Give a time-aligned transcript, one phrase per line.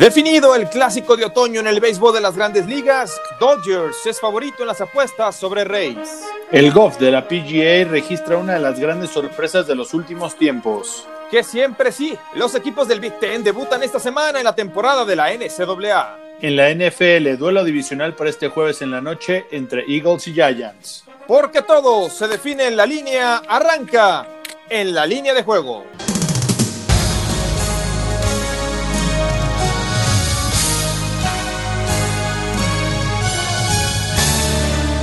[0.00, 4.62] Definido el clásico de otoño en el béisbol de las grandes ligas, Dodgers es favorito
[4.62, 6.22] en las apuestas sobre Rays.
[6.50, 11.06] El golf de la PGA registra una de las grandes sorpresas de los últimos tiempos.
[11.30, 15.16] Que siempre sí, los equipos del Big Ten debutan esta semana en la temporada de
[15.16, 16.18] la NCAA.
[16.40, 21.04] En la NFL, duelo divisional para este jueves en la noche entre Eagles y Giants.
[21.26, 24.26] Porque todo se define en la línea, arranca
[24.70, 25.84] en la línea de juego.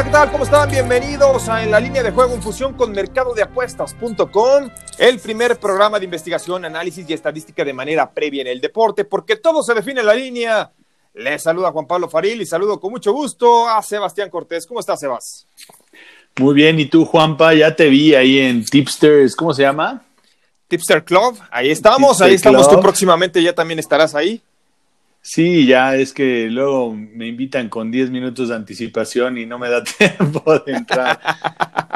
[0.00, 0.32] Hola, ¿qué tal?
[0.32, 0.70] ¿Cómo están?
[0.70, 6.06] Bienvenidos a En la línea de juego en fusión con mercadodeapuestas.com, el primer programa de
[6.06, 10.06] investigación, análisis y estadística de manera previa en el deporte, porque todo se define en
[10.06, 10.72] la línea.
[11.12, 14.66] Les saluda Juan Pablo Faril y saludo con mucho gusto a Sebastián Cortés.
[14.66, 15.46] ¿Cómo estás, Sebas?
[16.38, 17.52] Muy bien, ¿y tú, Juanpa?
[17.52, 20.02] Ya te vi ahí en Tipsters, ¿cómo se llama?
[20.68, 22.66] Tipster Club, ahí estamos, Tipster ahí estamos.
[22.66, 22.78] Club.
[22.78, 24.40] Tú próximamente ya también estarás ahí.
[25.22, 29.68] Sí, ya es que luego me invitan con 10 minutos de anticipación y no me
[29.68, 31.20] da tiempo de entrar.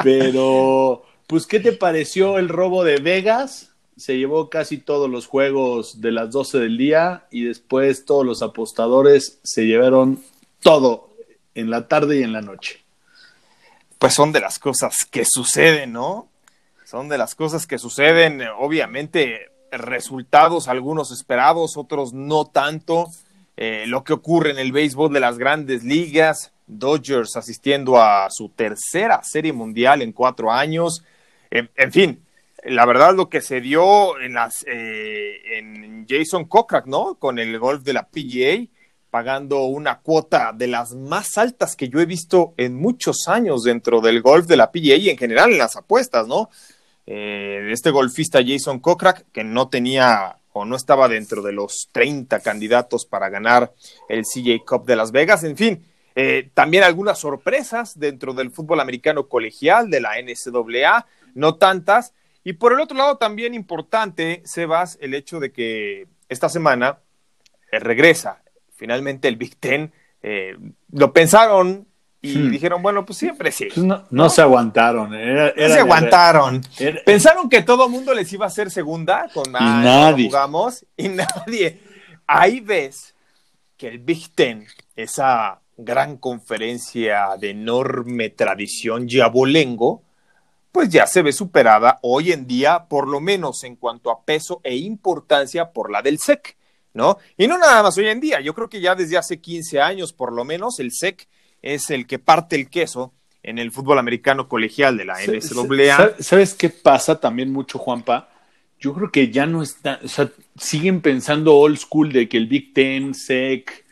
[0.03, 3.73] Pero, pues, ¿qué te pareció el robo de Vegas?
[3.97, 8.41] Se llevó casi todos los juegos de las 12 del día y después todos los
[8.41, 10.21] apostadores se llevaron
[10.61, 11.15] todo
[11.55, 12.83] en la tarde y en la noche.
[13.97, 16.29] Pues son de las cosas que suceden, ¿no?
[16.83, 23.07] Son de las cosas que suceden, obviamente resultados, algunos esperados, otros no tanto.
[23.57, 28.49] Eh, lo que ocurre en el béisbol de las grandes ligas, Dodgers asistiendo a su
[28.49, 31.03] tercera serie mundial en cuatro años.
[31.51, 32.21] En, fin,
[32.65, 37.15] la verdad lo que se dio en las eh, en Jason Kokrak, ¿no?
[37.15, 38.67] Con el golf de la PGA,
[39.09, 44.01] pagando una cuota de las más altas que yo he visto en muchos años dentro
[44.01, 46.49] del golf de la PGA y en general en las apuestas, ¿no?
[47.05, 52.39] Eh, este golfista Jason Kokrak, que no tenía o no estaba dentro de los 30
[52.39, 53.73] candidatos para ganar
[54.07, 55.43] el CJ Cup de Las Vegas.
[55.43, 55.83] En fin,
[56.15, 62.13] eh, también algunas sorpresas dentro del fútbol americano colegial de la NCAA, no tantas.
[62.45, 66.99] Y por el otro lado, también importante, Sebas, el hecho de que esta semana
[67.71, 68.41] eh, regresa
[68.75, 69.91] finalmente el Big Ten.
[70.21, 70.55] Eh,
[70.91, 71.87] lo pensaron
[72.33, 72.51] y Hmm.
[72.51, 73.65] dijeron, bueno, pues siempre sí.
[73.73, 75.13] Pues no, no se aguantaron.
[75.13, 76.61] Era, No se aguantaron.
[76.79, 80.27] era- Pensaron que todo mundo les iba a hacer segunda con "Ah, nadie.
[80.27, 81.07] jugamos y
[81.47, 81.81] nadie.
[82.27, 83.13] Ahí ves
[83.77, 84.65] que el Big Ten,
[84.95, 90.01] esa gran conferencia de enorme tradición y abolengo,
[90.71, 94.59] pues ya se ve superada hoy en día, por lo menos en cuanto a peso
[94.63, 96.57] e importancia por la del SEC,
[96.93, 97.17] ¿no?
[97.37, 100.13] Y no nada más hoy en día, yo creo que ya desde hace 15 años
[100.13, 101.27] por lo menos el SEC
[101.65, 105.51] es el que parte el queso en el fútbol americano colegial de la NCAA.
[106.17, 108.29] Sa- ¿Sabes qué pasa también mucho, Juanpa?
[108.79, 112.47] Yo creo que ya no está, o sea, siguen pensando old school de que el
[112.47, 113.85] Big Ten, SEC,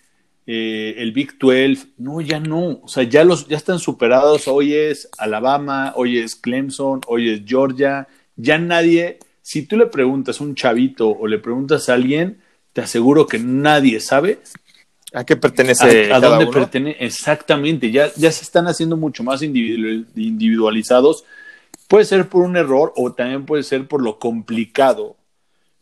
[0.45, 4.73] eh, el Big 12, no, ya no, o sea, ya los, ya están superados, hoy
[4.73, 10.43] es Alabama, hoy es Clemson, hoy es Georgia, ya nadie, si tú le preguntas a
[10.43, 12.41] un chavito o le preguntas a alguien,
[12.73, 14.39] te aseguro que nadie sabe
[15.13, 16.59] ¿A qué pertenece a, a cada dónde uno?
[16.61, 21.23] pertenece exactamente ya, ya se están haciendo mucho más individual- individualizados
[21.87, 25.15] puede ser por un error o también puede ser por lo complicado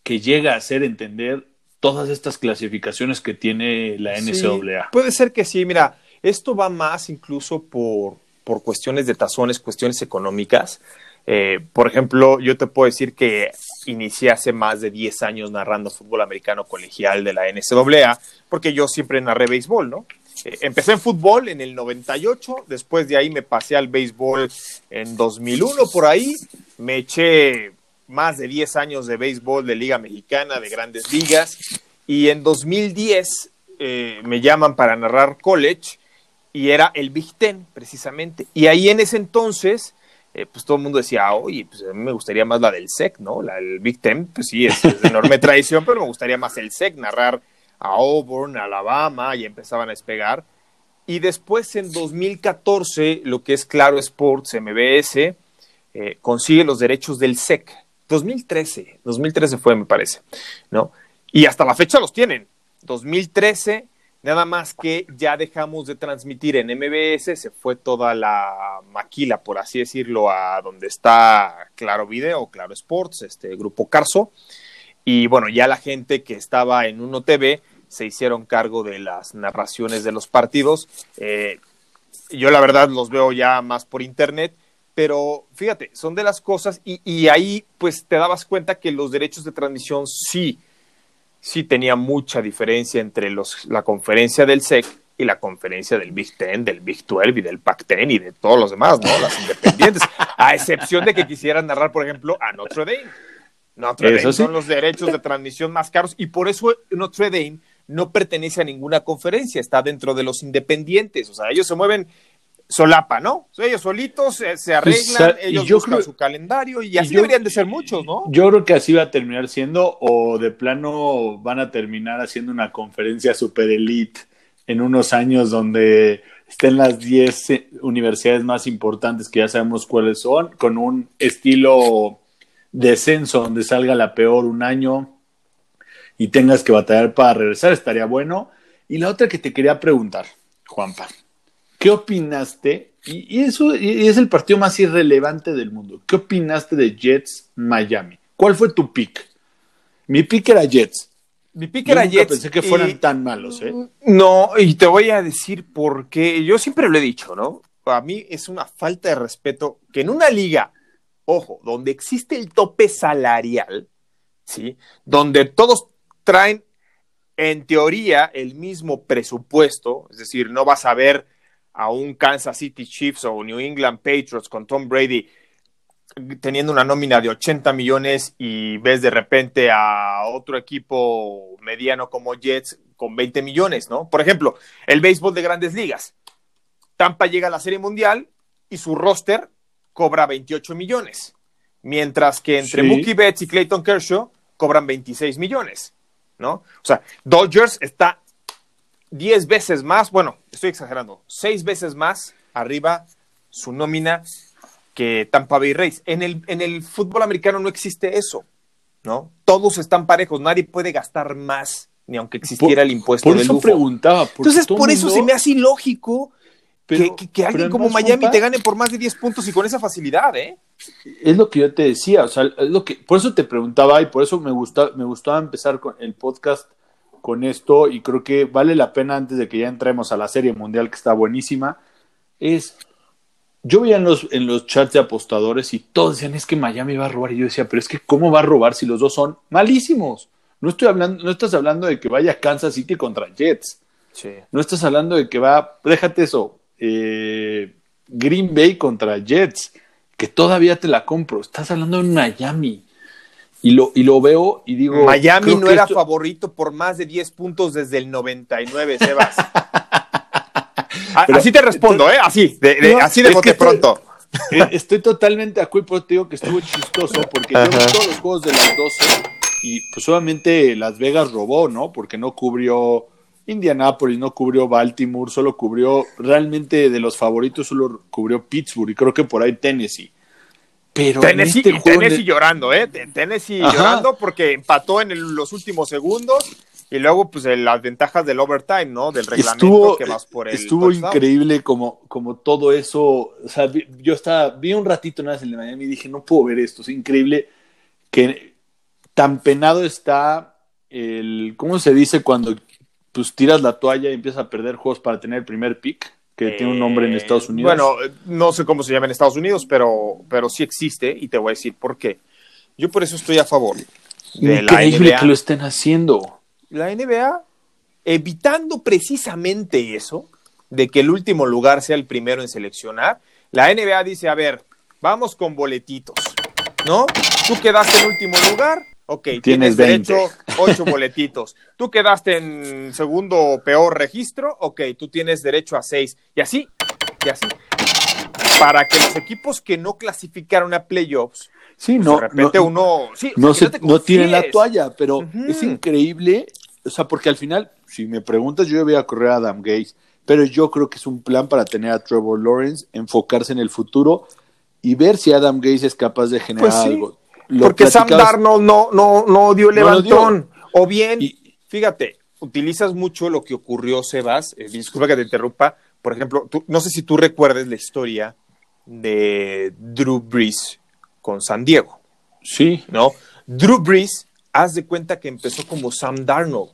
[0.03, 1.45] que llega a hacer entender
[1.79, 6.69] todas estas clasificaciones que tiene la Sí, NCAA puede ser que sí, mira, esto va
[6.69, 10.81] más incluso por, por cuestiones de tazones, cuestiones económicas.
[11.27, 13.51] Eh, por ejemplo, yo te puedo decir que
[13.85, 18.19] inicié hace más de 10 años narrando fútbol americano colegial de la NCAA,
[18.51, 20.05] porque yo siempre narré béisbol, ¿no?
[20.43, 24.51] Eh, empecé en fútbol en el 98, después de ahí me pasé al béisbol
[24.89, 26.35] en 2001 por ahí,
[26.77, 27.71] me eché
[28.09, 31.59] más de 10 años de béisbol de Liga Mexicana, de grandes ligas,
[32.05, 35.97] y en 2010 eh, me llaman para narrar college
[36.51, 38.47] y era el Big Ten, precisamente.
[38.53, 39.95] Y ahí en ese entonces,
[40.33, 42.89] eh, pues todo el mundo decía, oye, pues a mí me gustaría más la del
[42.89, 43.41] SEC, ¿no?
[43.41, 46.69] La del Big Ten, pues sí, es, es enorme tradición, pero me gustaría más el
[46.69, 47.41] SEC, narrar
[47.81, 50.43] a Auburn, Alabama, y empezaban a despegar.
[51.07, 55.35] Y después en 2014, lo que es Claro Sports, MBS,
[55.93, 57.71] eh, consigue los derechos del SEC.
[58.07, 60.19] 2013, 2013 fue, me parece,
[60.69, 60.91] ¿no?
[61.31, 62.47] Y hasta la fecha los tienen.
[62.83, 63.87] 2013,
[64.21, 69.57] nada más que ya dejamos de transmitir en MBS, se fue toda la maquila, por
[69.57, 74.31] así decirlo, a donde está Claro Video, Claro Sports, este grupo Carso.
[75.03, 77.61] Y bueno, ya la gente que estaba en Uno TV
[77.91, 80.87] se hicieron cargo de las narraciones de los partidos.
[81.17, 81.59] Eh,
[82.29, 84.55] yo la verdad los veo ya más por internet
[84.93, 89.11] pero fíjate, son de las cosas y, y, ahí pues te dabas cuenta que los
[89.11, 90.59] derechos de transmisión sí,
[91.39, 94.85] sí tenía mucha diferencia entre los, la conferencia del SEC
[95.17, 98.31] y la conferencia del Big Ten, del Big 12 y del Pac 10 y de
[98.31, 99.17] todos los demás, ¿no?
[99.19, 100.03] Las independientes,
[100.37, 103.11] a excepción de que quisieran narrar, por ejemplo, a Notre Dame.
[103.75, 107.59] Notre Dame son los derechos de transmisión más caros y por eso Notre Dame
[107.91, 112.07] no pertenece a ninguna conferencia, está dentro de los independientes, o sea, ellos se mueven
[112.71, 113.49] solapa, ¿no?
[113.57, 117.65] Ellos solitos se, se pues, arreglan, ellos buscan su calendario y así deberían de ser
[117.65, 118.23] muchos, ¿no?
[118.29, 122.51] Yo creo que así va a terminar siendo, o de plano van a terminar haciendo
[122.51, 124.21] una conferencia super elite
[124.67, 130.21] en unos años donde estén las 10 eh, universidades más importantes que ya sabemos cuáles
[130.21, 132.19] son, con un estilo
[132.71, 135.20] descenso donde salga la peor un año
[136.21, 138.51] y tengas que batallar para regresar, estaría bueno.
[138.87, 140.27] Y la otra que te quería preguntar,
[140.67, 141.07] Juanpa,
[141.79, 142.91] ¿Qué opinaste?
[143.05, 145.99] Y, eso es el partido más irrelevante del mundo.
[146.05, 148.19] ¿Qué opinaste de Jets Miami?
[148.35, 149.27] ¿Cuál fue tu pick?
[150.05, 151.09] Mi pick era Jets.
[151.53, 152.33] Mi pick era Jets.
[152.33, 153.73] Pensé que fueran tan malos, ¿eh?
[154.05, 156.45] No, y te voy a decir por qué.
[156.45, 157.63] Yo siempre lo he dicho, ¿no?
[157.85, 160.71] A mí es una falta de respeto que en una liga,
[161.25, 163.87] ojo, donde existe el tope salarial,
[164.45, 164.77] ¿sí?
[165.03, 165.87] Donde todos
[166.23, 166.63] traen,
[167.37, 171.27] en teoría, el mismo presupuesto, es decir, no vas a ver
[171.73, 175.27] a un Kansas City Chiefs o New England Patriots con Tom Brady
[176.41, 182.33] teniendo una nómina de 80 millones y ves de repente a otro equipo mediano como
[182.33, 184.09] Jets con 20 millones, ¿no?
[184.09, 184.55] Por ejemplo,
[184.87, 186.13] el béisbol de grandes ligas.
[186.97, 188.29] Tampa llega a la Serie Mundial
[188.69, 189.49] y su roster
[189.93, 191.33] cobra 28 millones,
[191.81, 195.93] mientras que entre Mookie Betts y Clayton Kershaw cobran 26 millones,
[196.41, 196.53] ¿no?
[196.53, 198.19] O sea, Dodgers está
[199.11, 203.05] 10 veces más, bueno, estoy exagerando, 6 veces más arriba
[203.49, 204.23] su nómina
[204.93, 206.01] que Tampa Bay Rays.
[206.05, 208.43] En el, en el fútbol americano no existe eso,
[209.03, 209.31] ¿no?
[209.45, 214.27] Todos están parejos, nadie puede gastar más, ni aunque existiera el impuesto por eso preguntaba.
[214.37, 216.31] Entonces, por eso se me hace ilógico
[216.87, 219.79] que, que, alguien como Miami te gane por más de 10 puntos y con esa
[219.79, 220.57] facilidad, ¿eh?
[221.21, 224.01] Es lo que yo te decía, o sea, es lo que, por eso te preguntaba
[224.01, 226.69] y por eso me, gusta, me gustaba empezar con el podcast
[227.21, 230.27] con esto y creo que vale la pena antes de que ya entremos a la
[230.27, 231.77] serie mundial que está buenísima,
[232.39, 232.75] es,
[233.63, 236.97] yo veía en los, en los chats de apostadores y todos decían es que Miami
[236.97, 238.99] va a robar y yo decía, pero es que ¿cómo va a robar si los
[238.99, 240.29] dos son malísimos?
[240.59, 243.79] No estoy hablando, no estás hablando de que vaya Kansas City contra Jets.
[244.51, 247.73] No estás hablando de que va, déjate eso, eh,
[248.07, 249.73] Green Bay contra Jets,
[250.21, 251.41] que todavía te la compro.
[251.41, 252.83] Estás hablando de Miami.
[253.63, 255.03] Y lo, y lo veo y digo.
[255.03, 259.35] Miami no era favorito por más de 10 puntos desde el 99, Sebas.
[261.15, 262.17] así te respondo, ¿eh?
[262.21, 263.99] Así, de, así de bote pronto.
[264.49, 268.19] Eh, estoy totalmente de acuerdo, te digo que estuvo chistoso porque yo vi todos los
[268.21, 269.23] juegos de las 12
[269.63, 271.91] y pues obviamente Las Vegas robó, ¿no?
[271.91, 273.07] Porque no cubrió
[273.45, 279.13] Indianapolis, no cubrió Baltimore, solo cubrió realmente de los favoritos, solo cubrió Pittsburgh y creo
[279.13, 280.11] que por ahí Tennessee.
[280.93, 282.87] Pero Tennessee, este Tennessee llorando, ¿eh?
[282.87, 286.57] Tennessee llorando porque empató en los últimos segundos
[286.89, 289.13] y luego pues las ventajas del overtime, ¿no?
[289.13, 293.71] Del reglamento estuvo, que vas por el Estuvo increíble como, como todo eso, o sea,
[294.01, 296.59] yo estaba, vi un ratito nada más el de Miami y dije, no puedo ver
[296.59, 297.47] esto, es increíble
[298.09, 298.55] que
[299.13, 300.57] tan penado está
[300.89, 302.53] el, ¿cómo se dice cuando
[303.11, 306.11] pues tiras la toalla y empiezas a perder juegos para tener el primer pick?
[306.35, 307.69] que tiene un nombre en Estados Unidos.
[307.69, 311.37] Bueno, no sé cómo se llama en Estados Unidos, pero, pero sí existe y te
[311.37, 312.19] voy a decir por qué.
[312.77, 313.77] Yo por eso estoy a favor
[314.35, 315.19] de la NBA.
[315.19, 316.39] que lo estén haciendo.
[316.69, 317.43] La NBA,
[318.05, 320.29] evitando precisamente eso,
[320.69, 323.19] de que el último lugar sea el primero en seleccionar,
[323.51, 324.63] la NBA dice, a ver,
[325.01, 326.15] vamos con boletitos,
[326.87, 327.05] ¿no?
[327.47, 330.15] Tú quedaste en último lugar, Ok, tienes, derecho
[330.57, 331.55] ocho boletitos.
[331.75, 336.17] Tú quedaste en segundo peor registro, ok, tú tienes derecho a seis.
[336.35, 336.67] Y así,
[337.25, 337.47] y así.
[338.59, 343.09] Para que los equipos que no clasificaron a playoffs, sí, pues, no, de repente uno,
[343.15, 346.45] sí, no, no, tienen la toalla, pero es increíble,
[346.85, 349.95] o sea, porque al final, si me preguntas, yo voy a correr a Adam Gates,
[350.25, 353.71] pero yo creo que es un plan para tener a Trevor Lawrence, enfocarse en el
[353.71, 354.27] futuro
[354.81, 357.20] y ver si Adam Gates es capaz de generar pues algo
[357.59, 360.49] Porque Sam Darnold no, no, no dio el levantón.
[360.73, 361.19] o bien,
[361.67, 366.81] fíjate, utilizas mucho lo que ocurrió, Sebas, eh, disculpa que te interrumpa, por ejemplo, no
[366.81, 368.35] sé si tú recuerdes la historia
[368.85, 370.79] de Drew Brees
[371.21, 371.99] con San Diego.
[372.43, 372.83] Sí.
[372.89, 373.11] ¿No?
[373.45, 376.71] Drew Brees, haz de cuenta que empezó como Sam Darnold.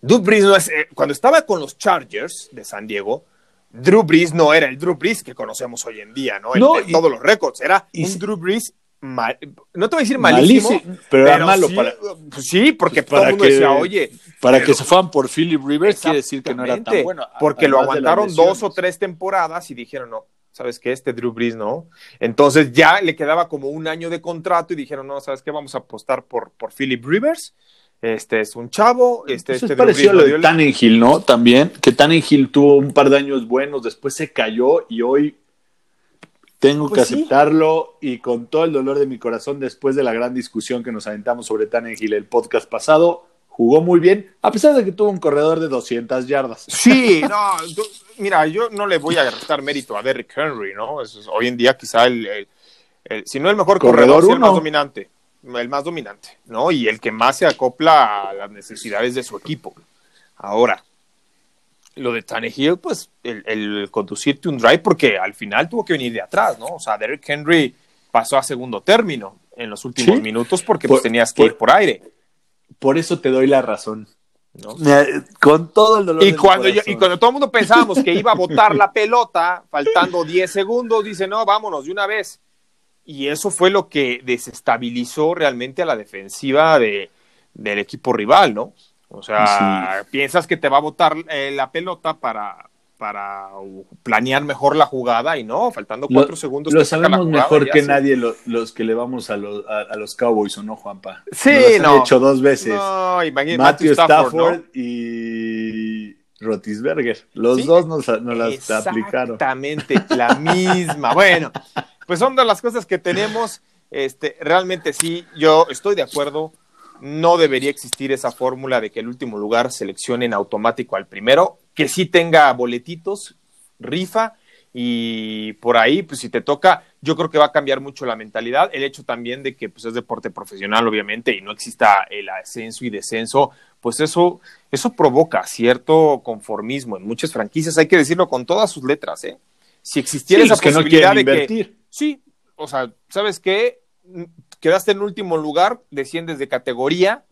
[0.00, 3.24] Drew Brees no es, eh, cuando estaba con los Chargers de San Diego,
[3.70, 6.54] Drew Brees no era el Drew Brees que conocemos hoy en día, ¿no?
[6.56, 7.60] En, todos los récords.
[7.60, 10.80] Era un Drew Brees no te voy a decir malísimo,
[11.10, 11.94] pero, era malo para.
[12.30, 14.12] Pues sí, porque pues todo el mundo decía, oye.
[14.40, 17.26] Para que se fueran por Philip Rivers, quiere decir que no era tan bueno.
[17.38, 20.92] Porque lo aguantaron dos o tres temporadas y dijeron, no, ¿sabes qué?
[20.92, 21.88] Este Drew Brees no.
[22.18, 25.50] Entonces ya le quedaba como un año de contrato y dijeron, no, ¿sabes qué?
[25.50, 27.54] Vamos a apostar por, por Philip Rivers.
[28.02, 29.24] Este es un chavo.
[29.26, 31.20] Este, este es parecido a lo de Tannenhill, ¿no?
[31.20, 35.36] También, que Tannenhill tuvo un par de años buenos, después se cayó y hoy
[36.60, 40.12] tengo que pues aceptarlo y con todo el dolor de mi corazón, después de la
[40.12, 44.74] gran discusión que nos aventamos sobre Tannehill el podcast pasado, jugó muy bien, a pesar
[44.74, 46.66] de que tuvo un corredor de 200 yardas.
[46.68, 47.52] Sí, no,
[48.18, 50.96] mira, yo no le voy a restar mérito a Derrick Henry, ¿no?
[51.32, 52.46] hoy en día quizá el,
[53.24, 55.10] si no el mejor corredor, corredor el más dominante,
[55.42, 56.70] el más dominante, ¿no?
[56.70, 59.74] Y el que más se acopla a las necesidades de su equipo.
[60.36, 60.84] Ahora,
[61.96, 66.22] lo de Tannehill, pues el, conducirte un drive, porque al final tuvo que venir de
[66.22, 66.66] atrás, ¿no?
[66.66, 67.74] O sea, Derrick Henry
[68.10, 72.02] pasó a segundo término en los últimos minutos porque pues, tenías que ir por aire.
[72.78, 74.08] Por eso te doy la razón.
[75.40, 76.24] Con todo el dolor.
[76.24, 80.24] Y cuando, y cuando todo el mundo pensábamos que iba a botar la pelota, faltando
[80.24, 82.40] 10 segundos, dice, no, vámonos de una vez.
[83.04, 87.10] Y eso fue lo que desestabilizó realmente a la defensiva de,
[87.54, 88.72] del equipo rival, ¿no?
[89.12, 93.48] O sea, piensas que te va a botar eh, la pelota para, para
[94.04, 96.72] planear mejor la jugada y no, faltando cuatro segundos.
[96.72, 100.62] Lo sabemos mejor que nadie los que le vamos a los, a, los Cowboys, ¿o
[100.62, 101.24] no, Juanpa?
[101.32, 101.50] Sí,
[101.80, 101.94] no.
[101.94, 102.74] Han hecho dos veces.
[102.74, 103.18] No,
[103.58, 107.18] Matthew Stafford, y Rotisberger.
[107.32, 109.34] Los dos nos, nos las aplicaron.
[109.34, 111.14] Exactamente, la misma.
[111.14, 111.50] bueno,
[112.06, 113.60] pues son de las cosas que tenemos.
[113.90, 116.52] Este, realmente sí, yo estoy de acuerdo
[117.00, 121.58] no debería existir esa fórmula de que el último lugar seleccione en automático al primero,
[121.74, 123.36] que sí tenga boletitos,
[123.78, 124.34] rifa,
[124.72, 128.14] y por ahí, pues si te toca, yo creo que va a cambiar mucho la
[128.14, 128.70] mentalidad.
[128.72, 132.84] El hecho también de que pues, es deporte profesional, obviamente, y no exista el ascenso
[132.84, 134.40] y descenso, pues eso,
[134.70, 139.38] eso provoca cierto conformismo en muchas franquicias, hay que decirlo con todas sus letras, ¿eh?
[139.82, 141.74] Si existiera esa posibilidad de que.
[141.88, 142.22] Sí,
[142.54, 143.80] o sea, ¿sabes qué?
[144.60, 147.24] Quedaste en último lugar, desciendes de categoría,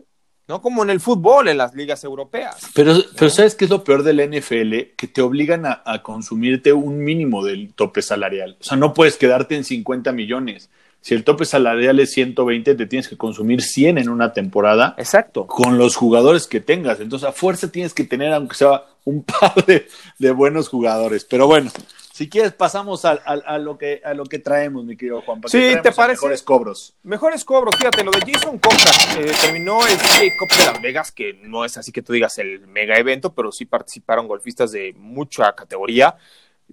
[0.49, 0.63] ¿no?
[0.63, 2.57] Como en el fútbol, en las ligas europeas.
[2.75, 4.97] Pero, pero ¿sabes qué es lo peor del NFL?
[4.97, 8.57] Que te obligan a, consumirte un mínimo del tope salarial.
[8.61, 10.71] O sea, no puedes quedarte en 50 millones.
[11.01, 14.95] Si el tope salarial es 120, te tienes que consumir 100 en una temporada.
[14.99, 15.47] Exacto.
[15.47, 16.99] Con los jugadores que tengas.
[16.99, 21.25] Entonces, a fuerza tienes que tener, aunque sea un par de buenos jugadores.
[21.25, 21.71] Pero bueno,
[22.19, 23.15] si quieres, pasamos a,
[23.59, 25.41] lo, que, a lo que traemos, mi querido Juan.
[25.47, 26.15] Sí, ¿te parece?
[26.15, 26.97] Mejores cobros.
[27.05, 31.35] Mejores cobros, fíjate, lo de Jason Cochran eh, terminó el Cup de Las Vegas, que
[31.35, 35.53] no es así que tú digas el mega evento, pero sí participaron golfistas de mucha
[35.53, 36.17] categoría.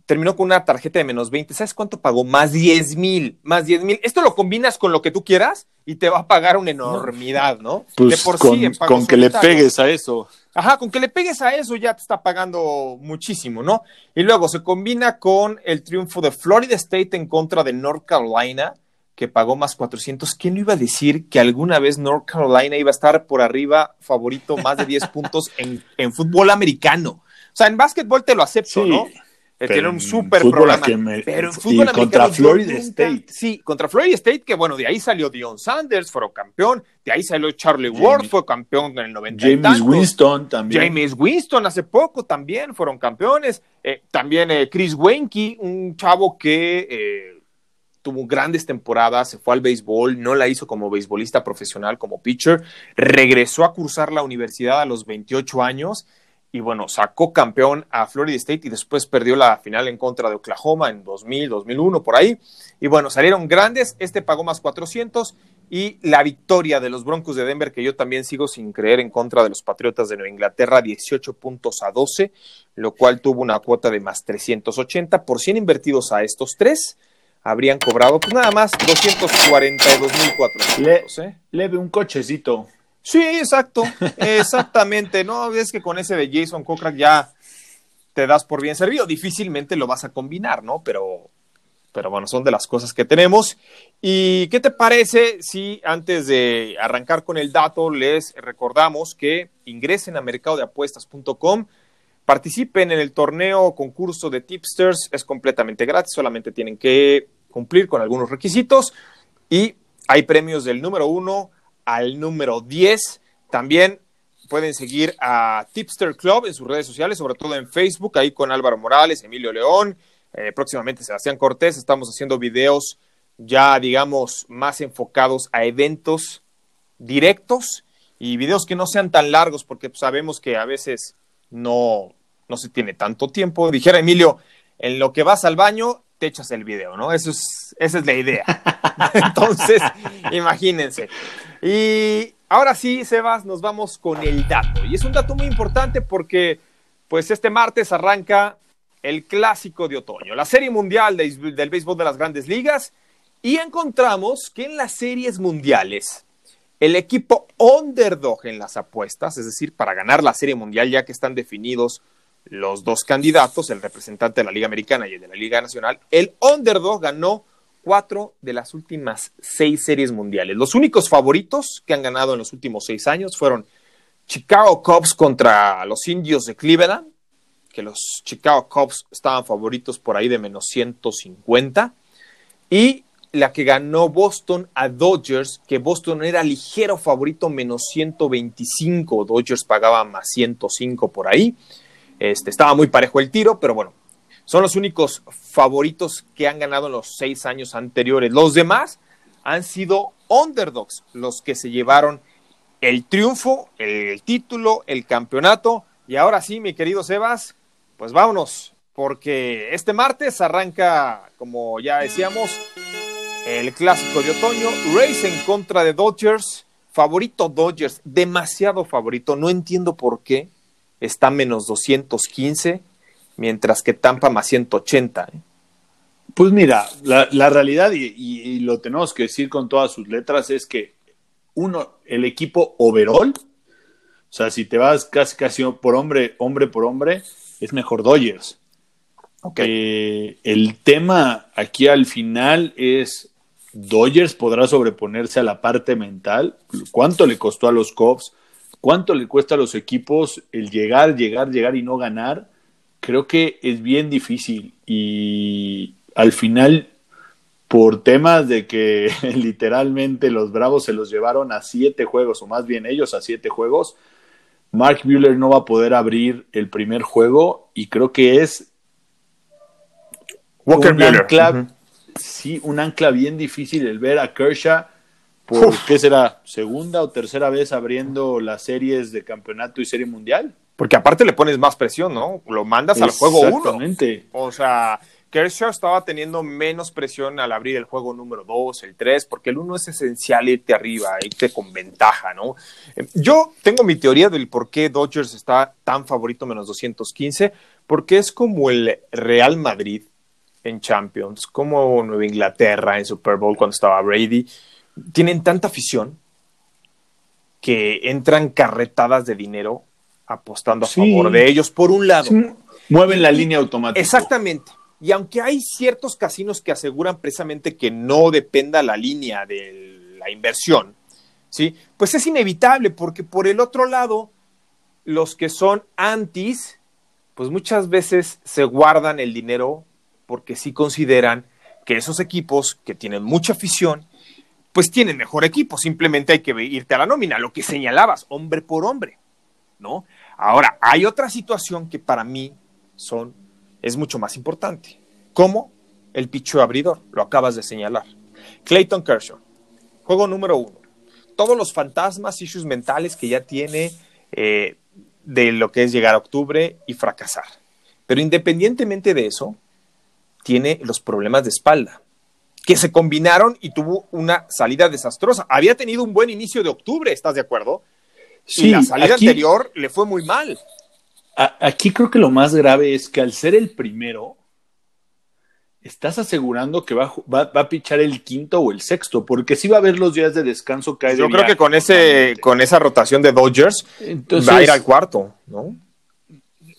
[0.06, 1.54] Terminó con una tarjeta de menos 20.
[1.54, 2.24] ¿Sabes cuánto pagó?
[2.24, 3.40] Más 10 mil.
[3.44, 4.00] Más 10 mil.
[4.04, 7.60] Esto lo combinas con lo que tú quieras y te va a pagar una enormidad,
[7.60, 7.86] ¿no?
[7.96, 10.28] Pues por con, sí, con que le pegues a eso.
[10.54, 13.84] Ajá, con que le pegues a eso ya te está pagando muchísimo, ¿no?
[14.16, 18.74] Y luego se combina con el triunfo de Florida State en contra de North Carolina,
[19.16, 20.34] que pagó más 400.
[20.36, 24.58] ¿Quién iba a decir que alguna vez North Carolina iba a estar por arriba favorito
[24.58, 27.22] más de 10 puntos en, en, fútbol americano?
[27.22, 29.08] O sea, en básquetbol te lo acepto, ¿no?
[29.58, 30.86] Tiene un súper programa.
[31.24, 33.26] pero en fútbol contra Florida State.
[33.28, 36.84] Sí, contra Florida State, que bueno, de ahí salió Dion Sanders, fueron campeón.
[37.04, 39.46] De ahí salió Charlie Ward, fue campeón en el 90.
[39.48, 40.84] James Winston también.
[40.84, 43.62] James Winston hace poco también fueron campeones.
[43.84, 47.42] Eh, también eh, Chris Wenke, un chavo que eh,
[48.02, 52.62] tuvo grandes temporadas, se fue al béisbol, no la hizo como beisbolista profesional, como pitcher.
[52.96, 56.06] Regresó a cursar la universidad a los 28 años
[56.56, 60.36] y bueno, sacó campeón a Florida State y después perdió la final en contra de
[60.36, 62.40] Oklahoma en 2000, 2001, por ahí.
[62.80, 65.36] Y bueno, salieron grandes, este pagó más 400
[65.70, 69.10] y la victoria de los Broncos de Denver, que yo también sigo sin creer en
[69.10, 72.32] contra de los Patriotas de Nueva Inglaterra, 18 puntos a 12,
[72.76, 75.26] lo cual tuvo una cuota de más 380.
[75.26, 76.98] Por 100 invertidos a estos tres,
[77.44, 80.78] habrían cobrado pues nada más 242.400.
[80.78, 81.36] Le, ¿eh?
[81.52, 82.68] Leve un cochecito.
[83.06, 83.84] Sí, exacto,
[84.18, 85.24] exactamente.
[85.24, 87.32] No, es que con ese de Jason Cochran ya
[88.14, 89.06] te das por bien servido.
[89.06, 90.82] Difícilmente lo vas a combinar, ¿no?
[90.84, 91.30] Pero
[91.92, 93.58] pero bueno, son de las cosas que tenemos.
[94.02, 100.18] ¿Y qué te parece si antes de arrancar con el dato les recordamos que ingresen
[100.18, 101.68] a mercadodeapuestas.com,
[102.26, 108.02] participen en el torneo concurso de tipsters, es completamente gratis, solamente tienen que cumplir con
[108.02, 108.92] algunos requisitos
[109.50, 109.76] y
[110.08, 111.52] hay premios del número 1
[111.86, 113.22] al número 10.
[113.50, 114.02] También
[114.50, 118.52] pueden seguir a Tipster Club en sus redes sociales, sobre todo en Facebook, ahí con
[118.52, 119.98] Álvaro Morales, Emilio León,
[120.34, 121.78] eh, próximamente Sebastián Cortés.
[121.78, 123.00] Estamos haciendo videos
[123.38, 126.44] ya, digamos, más enfocados a eventos
[126.98, 127.84] directos
[128.18, 131.16] y videos que no sean tan largos, porque sabemos que a veces
[131.50, 132.14] no,
[132.48, 133.72] no se tiene tanto tiempo.
[133.72, 134.38] Dijera Emilio,
[134.80, 137.12] en lo que vas al baño, te echas el video, ¿no?
[137.12, 138.46] Eso es, esa es la idea.
[139.14, 139.82] Entonces,
[140.32, 141.10] imagínense.
[141.68, 144.86] Y ahora sí, Sebas, nos vamos con el dato.
[144.86, 146.60] Y es un dato muy importante porque,
[147.08, 148.60] pues, este martes arranca
[149.02, 152.94] el clásico de otoño, la serie mundial del béisbol de las grandes ligas.
[153.42, 156.26] Y encontramos que en las series mundiales,
[156.80, 161.14] el equipo underdog en las apuestas, es decir, para ganar la serie mundial, ya que
[161.14, 162.04] están definidos
[162.44, 166.00] los dos candidatos, el representante de la Liga Americana y el de la Liga Nacional,
[166.12, 167.44] el underdog ganó
[167.86, 170.58] cuatro de las últimas seis series mundiales.
[170.58, 173.68] Los únicos favoritos que han ganado en los últimos seis años fueron
[174.26, 177.08] Chicago Cubs contra los indios de Cleveland,
[177.72, 181.94] que los Chicago Cubs estaban favoritos por ahí de menos 150,
[182.72, 189.64] y la que ganó Boston a Dodgers, que Boston era ligero favorito, menos 125, Dodgers
[189.64, 191.56] pagaba más 105 por ahí.
[192.18, 193.94] Este, estaba muy parejo el tiro, pero bueno,
[194.46, 198.32] son los únicos favoritos que han ganado en los seis años anteriores.
[198.32, 199.00] Los demás
[199.44, 202.22] han sido underdogs, los que se llevaron
[202.82, 205.84] el triunfo, el título, el campeonato.
[206.08, 207.56] Y ahora sí, mi querido Sebas,
[207.98, 212.52] pues vámonos, porque este martes arranca, como ya decíamos,
[213.48, 219.96] el clásico de otoño, Race en contra de Dodgers, favorito Dodgers, demasiado favorito, no entiendo
[219.96, 220.50] por qué
[221.00, 222.82] está menos 215,
[223.38, 225.30] mientras que Tampa más 180.
[225.34, 225.40] ¿eh?
[226.34, 230.96] Pues mira, la, realidad, y, lo tenemos que decir con todas sus letras, es que
[231.54, 236.84] uno, el equipo overall, o sea, si te vas casi casi por hombre, hombre por
[236.84, 237.24] hombre,
[237.62, 238.60] es mejor Dodgers.
[239.42, 239.68] Okay.
[239.70, 243.30] Eh, el tema aquí al final es
[243.72, 246.58] Dodgers podrá sobreponerse a la parte mental.
[246.92, 248.34] ¿Cuánto le costó a los Cubs?
[248.82, 252.50] ¿Cuánto le cuesta a los equipos el llegar, llegar, llegar y no ganar?
[253.06, 256.90] Creo que es bien difícil y al final,
[257.68, 262.66] por temas de que literalmente los Bravos se los llevaron a siete juegos, o más
[262.66, 263.96] bien ellos a siete juegos,
[264.72, 268.72] Mark Mueller no va a poder abrir el primer juego y creo que es
[270.66, 271.68] Walker un ancla,
[272.20, 274.86] sí, un ancla bien difícil el ver a Kershaw
[275.46, 280.56] por qué será segunda o tercera vez abriendo las series de campeonato y serie mundial.
[280.76, 282.42] Porque aparte le pones más presión, ¿no?
[282.48, 283.58] Lo mandas al juego uno.
[283.58, 284.28] Exactamente.
[284.34, 289.26] O sea, Kershaw estaba teniendo menos presión al abrir el juego número dos, el tres,
[289.26, 292.56] porque el uno es esencial irte arriba, irte con ventaja, ¿no?
[293.14, 297.54] Yo tengo mi teoría del por qué Dodgers está tan favorito menos 215,
[297.88, 300.04] porque es como el Real Madrid
[300.64, 304.48] en Champions, como Nueva Inglaterra en Super Bowl cuando estaba Brady
[305.12, 306.18] tienen tanta afición
[307.62, 309.84] que entran carretadas de dinero
[310.28, 312.30] apostando a favor de ellos, por un lado.
[312.90, 314.00] Mueven la línea automática.
[314.00, 314.72] Exactamente.
[315.02, 320.30] Y aunque hay ciertos casinos que aseguran precisamente que no dependa la línea de la
[320.30, 320.96] inversión,
[321.50, 321.76] ¿sí?
[321.98, 324.32] Pues es inevitable, porque por el otro lado,
[325.04, 326.80] los que son antis,
[327.34, 329.84] pues muchas veces se guardan el dinero
[330.26, 331.46] porque sí consideran
[331.86, 334.08] que esos equipos que tienen mucha afición
[334.72, 338.62] pues tienen mejor equipo, simplemente hay que irte a la nómina, lo que señalabas, hombre
[338.62, 339.18] por hombre,
[339.80, 340.06] ¿no?
[340.38, 342.54] Ahora, hay otra situación que para mí
[342.96, 343.34] son,
[343.82, 345.00] es mucho más importante,
[345.34, 345.72] como
[346.14, 348.06] el picho abridor, lo acabas de señalar.
[348.64, 349.40] Clayton Kershaw,
[350.04, 350.80] juego número uno.
[351.36, 353.92] Todos los fantasmas, issues mentales que ya tiene
[354.32, 354.78] eh,
[355.26, 357.44] de lo que es llegar a octubre y fracasar.
[358.06, 359.56] Pero independientemente de eso,
[360.44, 362.02] tiene los problemas de espalda
[362.66, 365.46] que se combinaron y tuvo una salida desastrosa.
[365.50, 367.84] Había tenido un buen inicio de octubre, ¿estás de acuerdo?
[368.46, 370.58] Sí, y la salida anterior le fue muy mal.
[371.36, 374.38] aquí creo que lo más grave es que al ser el primero,
[375.82, 379.78] estás asegurando que va, va, a pichar el quinto o el sexto, porque sí va
[379.78, 381.18] a haber los días de descanso que hay.
[381.18, 385.34] Yo creo que con ese, con esa rotación de Dodgers va a ir al cuarto,
[385.48, 385.76] ¿no?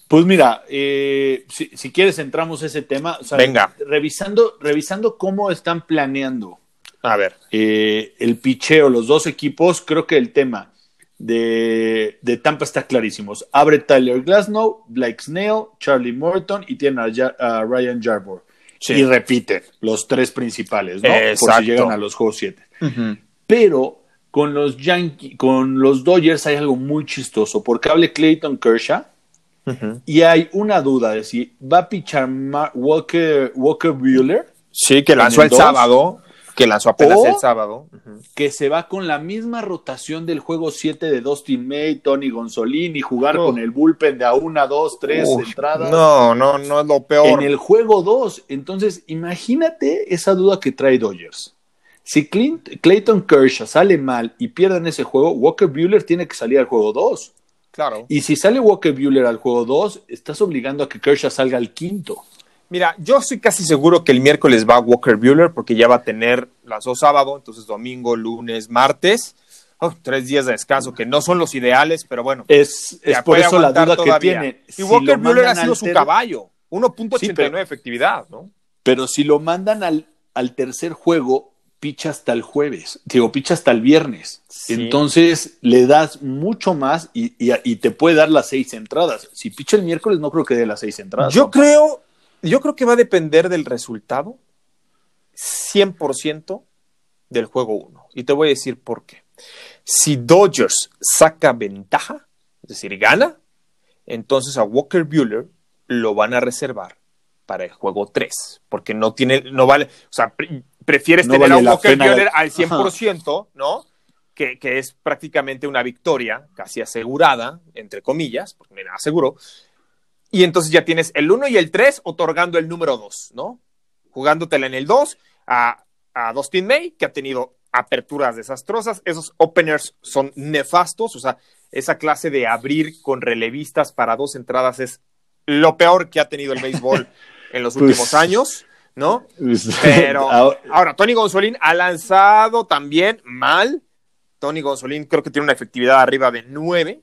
[0.09, 3.19] Pues mira, eh, si, si, quieres entramos ese tema.
[3.21, 3.75] O sea, Venga.
[3.85, 6.61] Revisando, revisando cómo están planeando
[7.07, 7.37] a ver.
[7.51, 10.73] Eh, el picheo, los dos equipos, creo que el tema
[11.19, 13.33] de, de, Tampa está clarísimo.
[13.53, 18.45] Abre Tyler Glasnow, Blake Snell, Charlie Morton y tiene a, a Ryan Jarbor.
[18.79, 18.95] Sí.
[18.95, 21.09] Y repiten los tres principales, ¿no?
[21.09, 21.47] Exacto.
[21.47, 22.63] Por si llegan a los juegos 7.
[22.81, 23.19] Uh -huh.
[23.47, 29.03] Pero con los Yankees, con los Dodgers hay algo muy chistoso, porque hable Clayton Kershaw
[29.65, 30.01] uh -huh.
[30.05, 32.29] y hay una duda de si va a pichar
[32.75, 34.53] Walker, Walker Bueller.
[34.71, 36.21] Sí, que lanzó el, el sábado
[36.57, 37.87] que lanzó apenas el sábado.
[37.93, 38.29] Uh -huh.
[38.35, 43.03] Que se va con la misma rotación del juego 7 de Dustin May, Tony Gonzolini,
[43.03, 45.91] jugar con el bullpen de a una, dos, tres Uf, entradas.
[45.91, 47.29] No, no, no es lo peor.
[47.29, 48.45] En el juego 2.
[48.49, 51.55] Entonces, imagínate esa duda que trae Dodgers.
[52.03, 56.59] Si Clint, Clayton Kershaw sale mal y pierden ese juego, Walker Bueller tiene que salir
[56.59, 57.33] al juego 2.
[57.73, 58.07] Claro.
[58.09, 61.75] Y si sale Walker Bueller al juego 2, estás obligando a que Kershaw salga al
[61.75, 62.23] quinto.
[62.69, 66.03] Mira, yo estoy casi seguro que el miércoles va Walker Bueller porque ya va a
[66.03, 69.37] tener lanzó sábado, entonces domingo, lunes, martes.
[69.79, 72.45] Oh, tres días de descanso que no son los ideales, pero bueno.
[72.49, 74.15] Es, es por eso la duda todavía.
[74.15, 74.63] que tiene.
[74.69, 76.49] Y Si Walker Bueller ha sido su ter- caballo.
[76.71, 78.51] 1.89 Sí, pero- efectividad, ¿no?
[78.83, 83.01] Pero si lo mandan al, al tercer juego, picha hasta el jueves.
[83.05, 84.43] Digo, picha hasta el viernes.
[84.49, 84.73] Sí.
[84.73, 89.29] Entonces le das mucho más y, y- y te puede dar las seis entradas.
[89.35, 91.35] Si picha el miércoles, no creo que dé las seis entradas.
[91.35, 92.03] Yo creo,
[92.47, 94.39] yo creo que va a depender del resultado
[95.35, 96.63] 100%
[97.29, 98.09] del juego 1.
[98.15, 99.25] Y te voy a decir por qué.
[99.85, 102.27] Si Dodgers saca ventaja,
[102.63, 103.39] es decir, gana,
[104.07, 105.47] entonces a Walker Bueller
[105.87, 106.99] lo van a reservar
[107.45, 111.51] para el juego 3, porque no tiene, no vale, o sea, pre- prefieres No tener
[111.51, 111.97] vale a Walker.
[111.97, 113.85] Bueller al 100%, ¿no?
[114.35, 119.37] Que, que es prácticamente una victoria casi asegurada, entre comillas, porque me la aseguro,
[120.31, 123.61] y entonces ya tienes el 1 y el 3 otorgando el número 2, ¿no?
[124.11, 125.85] Jugándotela en el 2 a,
[126.15, 129.03] a Dustin May, que ha tenido aperturas desastrosas.
[129.05, 131.39] Esos openers son nefastos, o sea,
[131.71, 135.01] esa clase de abrir con relevistas para dos entradas es
[135.47, 137.07] lo peor que ha tenido el béisbol
[137.53, 139.27] en los Pues- últimos años, ¿no?
[139.83, 143.83] Pero Ahora- ahora, Tony Gonzolín ha lanzado también mal.
[144.39, 147.03] Tony Gonzolín creo que tiene una efectividad arriba de 9.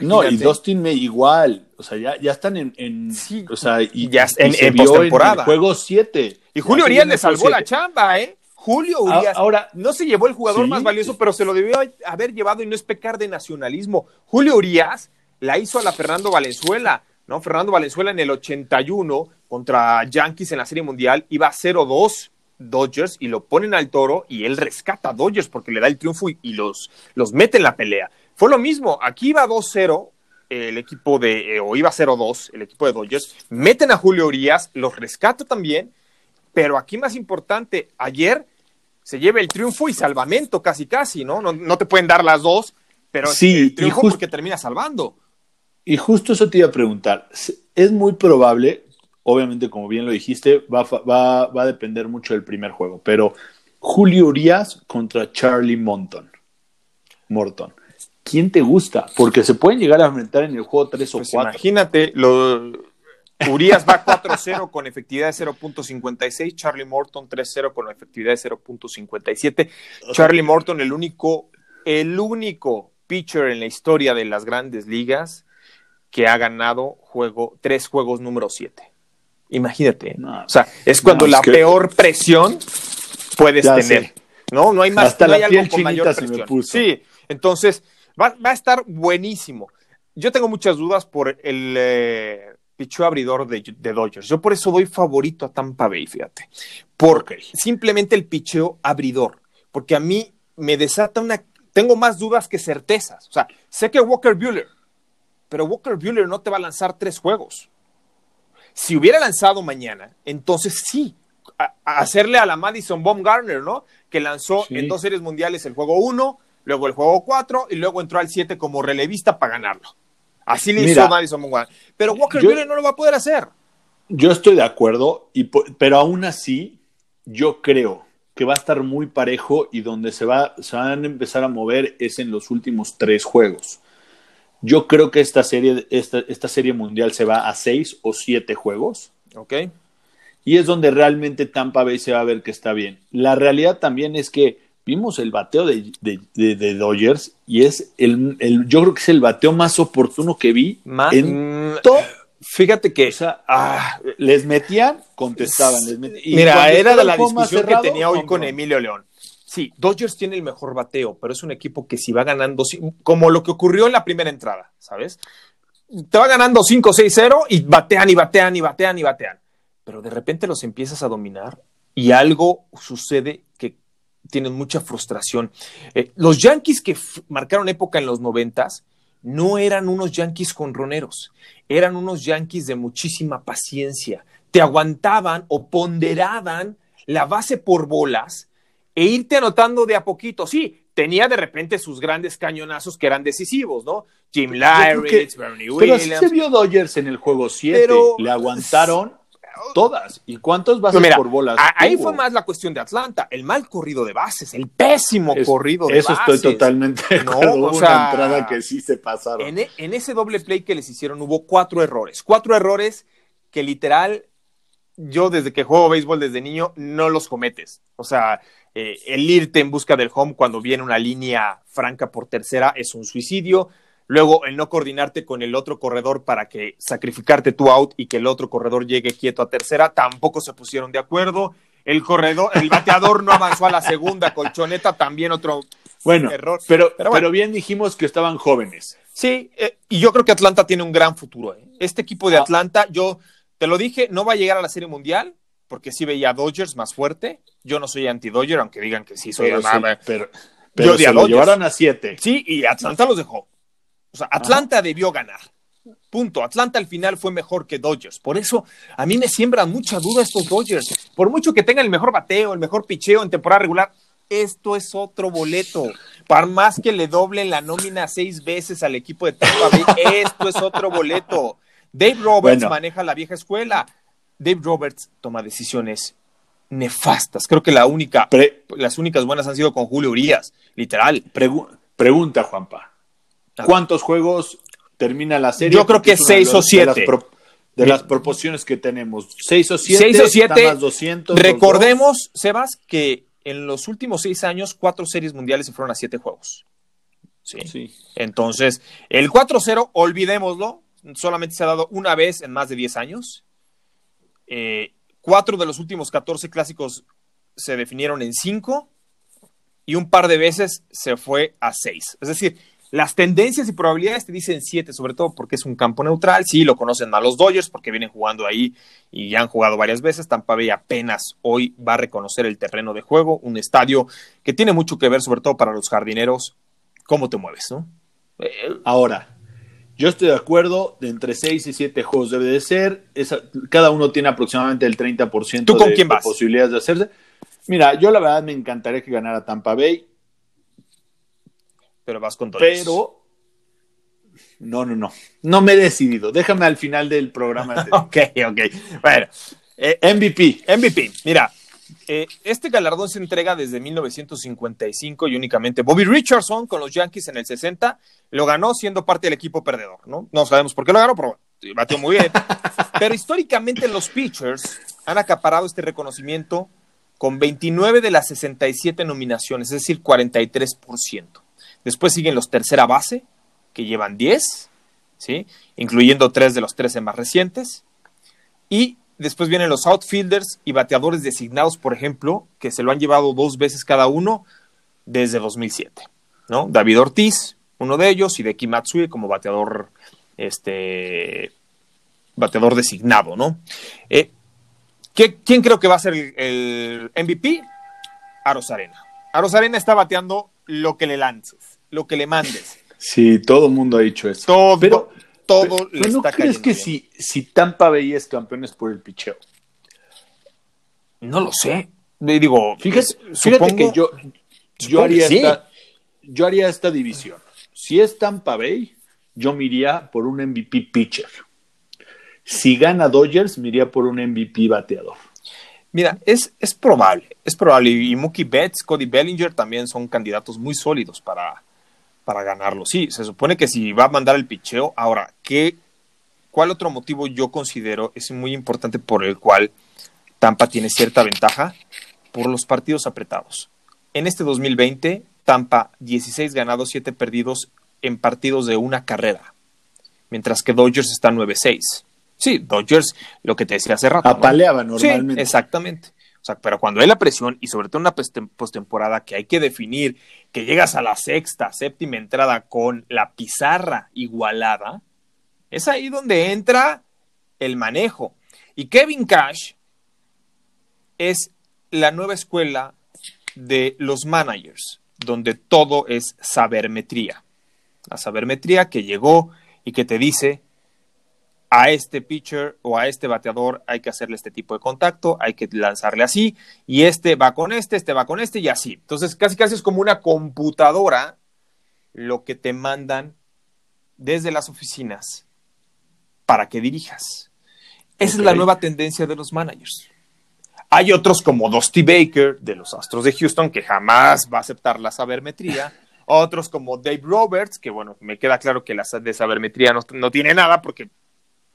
[0.00, 0.36] No, y.
[0.36, 1.66] Dustin May igual.
[1.76, 2.72] O sea, ya, ya están en.
[2.76, 3.44] en- Sí.
[3.50, 6.38] o sea, y Ya y en- se en vio el juego 7.
[6.54, 8.36] Y Julio Urias le salvó la chamba, ¿eh?
[8.54, 9.36] Julio Urias.
[9.36, 10.70] ahora- no se llevó el jugador Sí.
[10.70, 14.06] más valioso, pero se lo debió haber llevado y no es pecar de nacionalismo.
[14.26, 17.40] Julio Urias la hizo a la Fernando Valenzuela, ¿no?
[17.40, 23.28] Fernando Valenzuela en el 81 contra Yankees en la Serie Mundial iba 0-2 Dodgers y
[23.28, 26.36] lo ponen al toro y él rescata a Dodgers porque le da el triunfo y,
[26.42, 28.10] y los, los mete en la pelea.
[28.40, 30.12] Fue lo mismo, aquí iba 2-0
[30.48, 34.70] el equipo de, eh, o iba 0-2 el equipo de Dodgers, meten a Julio Urias,
[34.72, 35.92] los rescata también
[36.54, 38.46] pero aquí más importante, ayer
[39.02, 41.42] se lleva el triunfo y salvamento casi casi, ¿no?
[41.42, 42.74] No, no te pueden dar las dos,
[43.10, 45.16] pero Sí, el triunfo just- porque termina salvando.
[45.84, 47.28] Y justo eso te iba a preguntar.
[47.74, 48.84] Es muy probable,
[49.22, 53.34] obviamente, como bien lo dijiste, va, va- va a depender mucho del primer juego, pero
[53.78, 56.32] Julio Urias contra Charlie Monton.
[57.28, 57.72] Morton.
[58.30, 59.06] ¿Quién te gusta?
[59.16, 61.50] Porque se pueden llegar a enfrentar en el juego 3 o Pues 4.
[61.50, 62.72] imagínate, lo,
[63.48, 69.70] Urias va 4-0 con efectividad de 0.56, Charlie Morton 3-0 con efectividad de 0.57.
[70.12, 71.50] Charlie Morton, el único,
[71.84, 75.46] el único pitcher en la historia de las grandes ligas
[76.10, 78.82] que ha ganado juego, tres juegos número 7.
[79.50, 80.14] Imagínate.
[80.18, 82.58] No, o sea, es cuando no, es la que- peor presión
[83.36, 84.04] puedes Ya tener.
[84.06, 84.14] sé.
[84.52, 86.62] No, no hay más, Hasta no la hay piel algo con mayor presión.
[86.62, 87.82] Sí, entonces
[88.20, 89.68] va, va a estar buenísimo.
[90.14, 94.26] Yo tengo muchas dudas por el eh, picheo abridor de, de Dodgers.
[94.26, 96.48] Yo por eso doy favorito a Tampa Bay, fíjate.
[96.96, 97.32] Por Ok.
[97.54, 99.40] simplemente el picheo abridor.
[99.72, 101.42] Porque a mí me desata una.
[101.72, 103.28] Tengo más dudas que certezas.
[103.28, 104.66] O sea, sé que Walker Bueller,
[105.48, 107.70] pero Walker Bueller no te va a lanzar tres juegos.
[108.74, 111.14] Si hubiera lanzado mañana, entonces sí,
[111.58, 113.84] a, a hacerle a la Madison Baumgartner, ¿no?
[114.08, 114.78] Que lanzó Sí.
[114.78, 116.38] en dos series mundiales el juego 1,
[116.70, 119.96] luego el juego 4 y luego entró al 7 como relevista para ganarlo.
[120.46, 121.76] Así le Mira, hizo Madison Baumgartner.
[121.96, 123.48] Pero Walker Buehler no lo va a poder hacer.
[124.08, 126.80] Yo estoy de acuerdo, y, pero aún así,
[127.24, 128.04] yo creo
[128.34, 131.48] que va a estar muy parejo y donde se, va, se van a empezar a
[131.48, 133.80] mover es en los últimos tres juegos.
[134.62, 138.54] Yo creo que esta serie, esta, esta serie mundial se va a seis o siete
[138.54, 139.54] juegos ¿Ok?
[140.44, 142.98] y es donde realmente Tampa Bay se va a ver que está bien.
[143.10, 148.66] La realidad también es que vimos el bateo de, de, Dodgers y es el, el,
[148.66, 150.80] yo creo que es el bateo más oportuno que vi
[151.12, 151.98] en mm, todo.
[152.42, 153.14] Fíjate que
[153.48, 155.80] ah, les metían, contestaban.
[155.84, 159.04] Les Mira, era de la discusión que tenía hoy con Emilio León.
[159.44, 162.62] Sí, Dodgers tiene el mejor bateo, pero es un equipo que si va ganando,
[163.02, 165.18] como lo que ocurrió en la primera entrada, ¿sabes?
[166.08, 169.40] Te va ganando 5-6-0 y batean y batean y batean y batean.
[169.82, 171.60] Pero de repente los empiezas a dominar
[171.96, 173.42] y algo sucede
[174.30, 175.50] tienen mucha frustración.
[175.94, 176.96] Eh, los Yankees que
[177.28, 178.84] marcaron época en los noventas
[179.22, 181.32] no eran unos Yankees conroneros,
[181.68, 184.24] eran unos Yankees de muchísima paciencia.
[184.50, 188.48] Te aguantaban o ponderaban la base por bolas
[188.94, 190.46] e irte anotando de a poquito.
[190.46, 194.06] Sí, tenía de repente sus grandes cañonazos que eran decisivos, ¿no?
[194.32, 196.04] Jim Lyris, Bernie Williams.
[196.06, 199.19] Pero se vio Dodgers en el juego 7, le aguantaron
[199.74, 200.22] Todas.
[200.26, 201.56] ¿Y cuántos bases por bolas?
[201.76, 205.86] Ahí fue más la cuestión de Atlanta, el mal corrido de bases, el pésimo corrido
[205.86, 206.10] de bases.
[206.10, 209.46] Eso estoy totalmente no, o sea, entrada que sí se pasaron.
[209.46, 212.22] En, e, en, ese doble play que les hicieron hubo cuatro errores.
[212.22, 213.06] Cuatro errores
[213.50, 214.26] que literal
[214.96, 217.82] yo desde que juego béisbol desde niño no los cometes.
[217.96, 218.40] O sea,
[218.74, 222.94] eh, el irte en busca del home cuando viene una línea franca por tercera es
[222.94, 223.68] un suicidio.
[224.10, 228.16] Luego, el no coordinarte con el otro corredor para que sacrificarte tu out y que
[228.16, 231.54] el otro corredor llegue quieto a tercera, tampoco se pusieron de acuerdo.
[231.84, 235.60] El corredor, el bateador no avanzó a la segunda colchoneta, también otro
[236.02, 236.60] bueno, error.
[236.66, 238.98] Pero, pero, bien dijimos que estaban jóvenes.
[239.12, 241.54] Sí, eh, y yo creo que Atlanta tiene un gran futuro.
[241.54, 241.62] ¿eh?
[241.78, 242.40] Este equipo de ah.
[242.40, 243.20] Atlanta, yo
[243.58, 245.36] te lo dije, no va a llegar a la Serie Mundial,
[245.68, 247.42] porque sí veía a Dodgers más fuerte.
[247.62, 249.52] Yo no soy anti-Dodger, aunque digan que sí soy.
[250.04, 250.30] pero,
[250.74, 252.16] pero, se lo llevaron a siete.
[252.18, 253.46] Sí, y Atlanta los dejó.
[254.12, 255.40] O sea, Atlanta debió ganar.
[256.10, 256.42] Punto.
[256.42, 258.18] Atlanta al final fue mejor que Dodgers.
[258.18, 258.64] Por eso
[258.96, 261.10] a mí me siembran mucha duda estos Dodgers.
[261.14, 263.92] Por mucho que tengan el mejor bateo, el mejor picheo en temporada regular,
[264.28, 265.90] esto es otro boleto.
[266.26, 270.48] Para más que le doblen la nómina seis veces al equipo de Tampa Bay, esto
[270.48, 271.58] es otro boleto.
[271.92, 273.86] Dave Roberts maneja la vieja escuela.
[274.38, 276.14] Dave Roberts toma decisiones
[276.70, 277.46] nefastas.
[277.46, 278.28] Creo que la única,
[278.76, 281.22] las únicas buenas han sido con Julio Urias, literal.
[281.96, 282.92] pregunta, Juanpa.
[283.64, 284.58] ¿Cuántos juegos
[284.96, 285.76] termina la serie?
[285.76, 287.06] Yo creo que seis o siete.
[287.76, 289.28] De las, proporciones que tenemos.
[289.38, 290.04] Seis o siete.
[290.04, 290.74] Seis o siete.
[290.74, 295.94] 200, recordemos, Sebas, que en los últimos seis años, cuatro series mundiales se fueron a
[295.94, 296.66] siete juegos.
[297.42, 297.94] Sí.
[298.16, 300.82] Entonces, el 4-0, olvidémoslo,
[301.14, 303.44] solamente se ha dado una vez en más de diez años.
[304.46, 307.04] Eh, cuatro de los últimos 14 clásicos
[307.56, 308.90] se definieron en cinco
[309.86, 312.16] y un par de veces se fue a seis.
[312.20, 312.58] Es decir,
[312.90, 316.44] las tendencias y probabilidades te dicen 7, sobre todo porque es un campo neutral.
[316.44, 318.74] Sí, lo conocen más los Dodgers porque vienen jugando ahí
[319.12, 320.26] y ya han jugado varias veces.
[320.26, 324.08] Tampa Bay apenas hoy va a reconocer el terreno de juego, un estadio
[324.42, 326.56] que tiene mucho que ver, sobre todo para los jardineros,
[327.04, 327.86] cómo te mueves, ¿no?
[328.84, 329.36] Ahora,
[329.96, 333.04] yo estoy de acuerdo, de entre 6 y 7 juegos debe de ser.
[333.68, 336.24] cada uno tiene aproximadamente el 30% ¿Tú con quién vas?
[336.24, 337.10] posibilidades de hacerse.
[337.68, 340.06] Mira, yo la verdad me encantaría que ganara Tampa Bay
[342.10, 342.80] pero vas con Dodgers.
[342.80, 343.22] Pero
[344.58, 345.12] no, no, no.
[345.42, 346.32] No me he decidido.
[346.32, 347.86] Déjame al final del programa.
[347.92, 348.16] ok,
[348.48, 348.60] ok.
[349.00, 349.28] Bueno,
[349.76, 350.64] eh, MVP.
[350.76, 351.12] MVP.
[351.24, 351.52] Mira,
[352.08, 357.36] eh, este galardón se entrega desde 1955 y únicamente Bobby Richardson con los Yankees en
[357.36, 358.00] el 60
[358.32, 360.28] lo ganó siendo parte del equipo perdedor, ¿no?
[360.32, 361.38] No sabemos por qué lo ganó, pero
[361.76, 362.32] batió muy bien.
[362.98, 366.68] pero históricamente los pitchers han acaparado este reconocimiento
[367.18, 371.42] con 29 de las 67 nominaciones, es decir, 43%.
[371.84, 373.24] Después siguen los tercera base,
[373.72, 374.70] que llevan 10,
[375.18, 375.46] ¿sí?
[375.76, 377.84] incluyendo tres de los 13 más recientes.
[378.68, 383.32] Y después vienen los outfielders y bateadores designados, por ejemplo, que se lo han llevado
[383.32, 384.44] dos veces cada uno
[385.06, 386.02] desde 2007.
[386.48, 386.66] ¿no?
[386.68, 389.90] David Ortiz, uno de ellos, y Deki Matsui como bateador,
[390.36, 391.52] este,
[392.36, 393.36] bateador designado.
[393.36, 393.58] ¿no?
[394.08, 394.30] Eh,
[395.14, 397.62] ¿Quién creo que va a ser el MVP?
[398.44, 399.04] Aros Arena.
[399.32, 402.78] Aros Arena está bateando lo que le lances, lo que le mandes.
[402.96, 404.46] Sí, todo el mundo ha dicho eso.
[404.46, 405.10] Todo, pero,
[405.46, 409.36] todo le ¿no crees que si, si Tampa Bay es campeón es por el picheo?
[411.20, 411.90] No lo sé.
[412.20, 414.10] Digo, fíjate, que yo,
[414.78, 415.68] yo, haría esta,
[416.22, 417.38] yo haría esta división.
[417.72, 418.94] Si es Tampa Bay,
[419.34, 421.28] yo me iría por un MVP pitcher.
[422.44, 425.16] Si gana Dodgers, me iría por un MVP bateador.
[425.92, 427.90] Mira, es, es probable, es probable.
[427.90, 431.62] Y Mookie Betts, Cody Bellinger también son candidatos muy sólidos para,
[432.24, 432.86] para ganarlo.
[432.86, 434.92] Sí, se supone que si va a mandar el picheo.
[434.96, 435.76] Ahora, ¿qué,
[436.50, 439.72] ¿cuál otro motivo yo considero es muy importante por el cual
[440.38, 441.74] Tampa tiene cierta ventaja?
[442.30, 443.68] Por los partidos apretados.
[444.14, 447.70] en este 2020, Tampa 16 ganados, 7 perdidos
[448.02, 449.54] en partidos de una carrera,
[450.30, 452.04] mientras que Dodgers está 9-6.
[452.40, 454.28] Sí, Dodgers, lo que te decía hace rato.
[454.28, 455.34] Apaleaba normalmente.
[455.34, 456.08] Sí, exactamente.
[456.40, 458.14] O sea, pero cuando hay la presión y sobre todo en una
[458.56, 460.16] postemporada que hay que definir
[460.52, 465.02] que llegas a la sexta, séptima entrada con la pizarra igualada,
[465.70, 467.02] es ahí donde entra
[467.58, 468.34] el manejo.
[468.74, 469.74] Y Kevin Cash
[471.18, 471.50] es
[471.90, 472.94] la nueva escuela
[473.54, 477.44] de los managers, donde todo es sabermetría.
[478.08, 479.50] La sabermetría que llegó
[479.84, 480.62] y que te dice,
[481.70, 485.54] a este pitcher o a este bateador hay que hacerle este tipo de contacto, hay
[485.54, 488.94] que lanzarle así, y este va con este, este va con este y así.
[488.94, 491.38] Entonces, casi casi es como una computadora
[492.12, 493.36] lo que te mandan
[494.16, 495.46] desde las oficinas
[496.44, 497.52] para que dirijas.
[498.18, 500.08] Esa es la nueva tendencia de los managers.
[500.90, 504.98] Hay otros como Dusty Baker de los Astros de Houston que jamás va a aceptar
[504.98, 505.92] la sabermetría.
[506.32, 510.30] Otros como Dave Roberts, que bueno, me queda claro que la de sabermetría no, no
[510.30, 511.10] tiene nada porque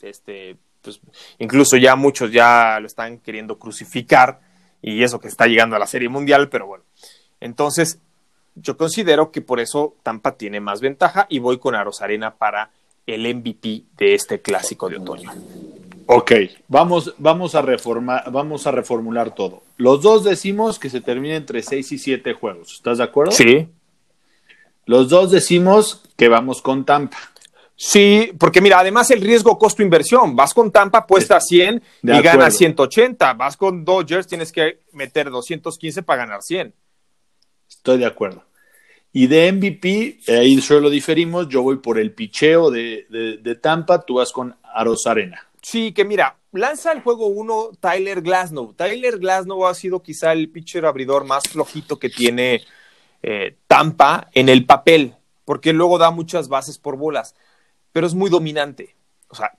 [0.06, 1.00] este, pues,
[1.40, 4.40] incluso ya muchos ya lo están queriendo crucificar
[4.82, 6.84] y eso que está llegando a la Serie Mundial, pero bueno.
[7.40, 8.00] Entonces,
[8.56, 12.72] yo considero que por eso Tampa tiene más ventaja y voy con Aros Arena para
[13.06, 15.32] el MVP de este clásico de otoño.
[16.08, 16.32] Ok,
[16.68, 19.64] vamos, vamos, a reformar, vamos a reformular todo.
[19.78, 22.74] Los dos decimos que se termina entre 6 y 7 juegos.
[22.74, 23.32] ¿Estás de acuerdo?
[23.32, 23.68] Sí.
[24.86, 27.18] Los dos decimos que vamos con Tampa.
[27.78, 30.36] Sí, porque mira, además el riesgo costo-inversión.
[30.36, 33.34] Vas con Tampa, puesta 100 y gana 180.
[33.34, 36.74] Vas con Dodgers, tienes que meter 215 para ganar 100.
[37.70, 38.44] Estoy de acuerdo.
[39.12, 41.50] Y de MVP, ahí solo diferimos.
[41.50, 44.56] Yo voy por el picheo de, Tampa, tú vas con
[45.06, 45.46] Arena.
[45.62, 48.74] Sí, que mira, lanza el juego 1 Tyler Glasnow.
[48.74, 52.62] Tyler Glasnow ha sido quizá el pitcher abridor más flojito que tiene
[53.24, 57.36] eh, Tampa en el papel, porque luego da muchas bases por bolas
[57.96, 58.94] pero es muy dominante.
[59.30, 59.58] O sea,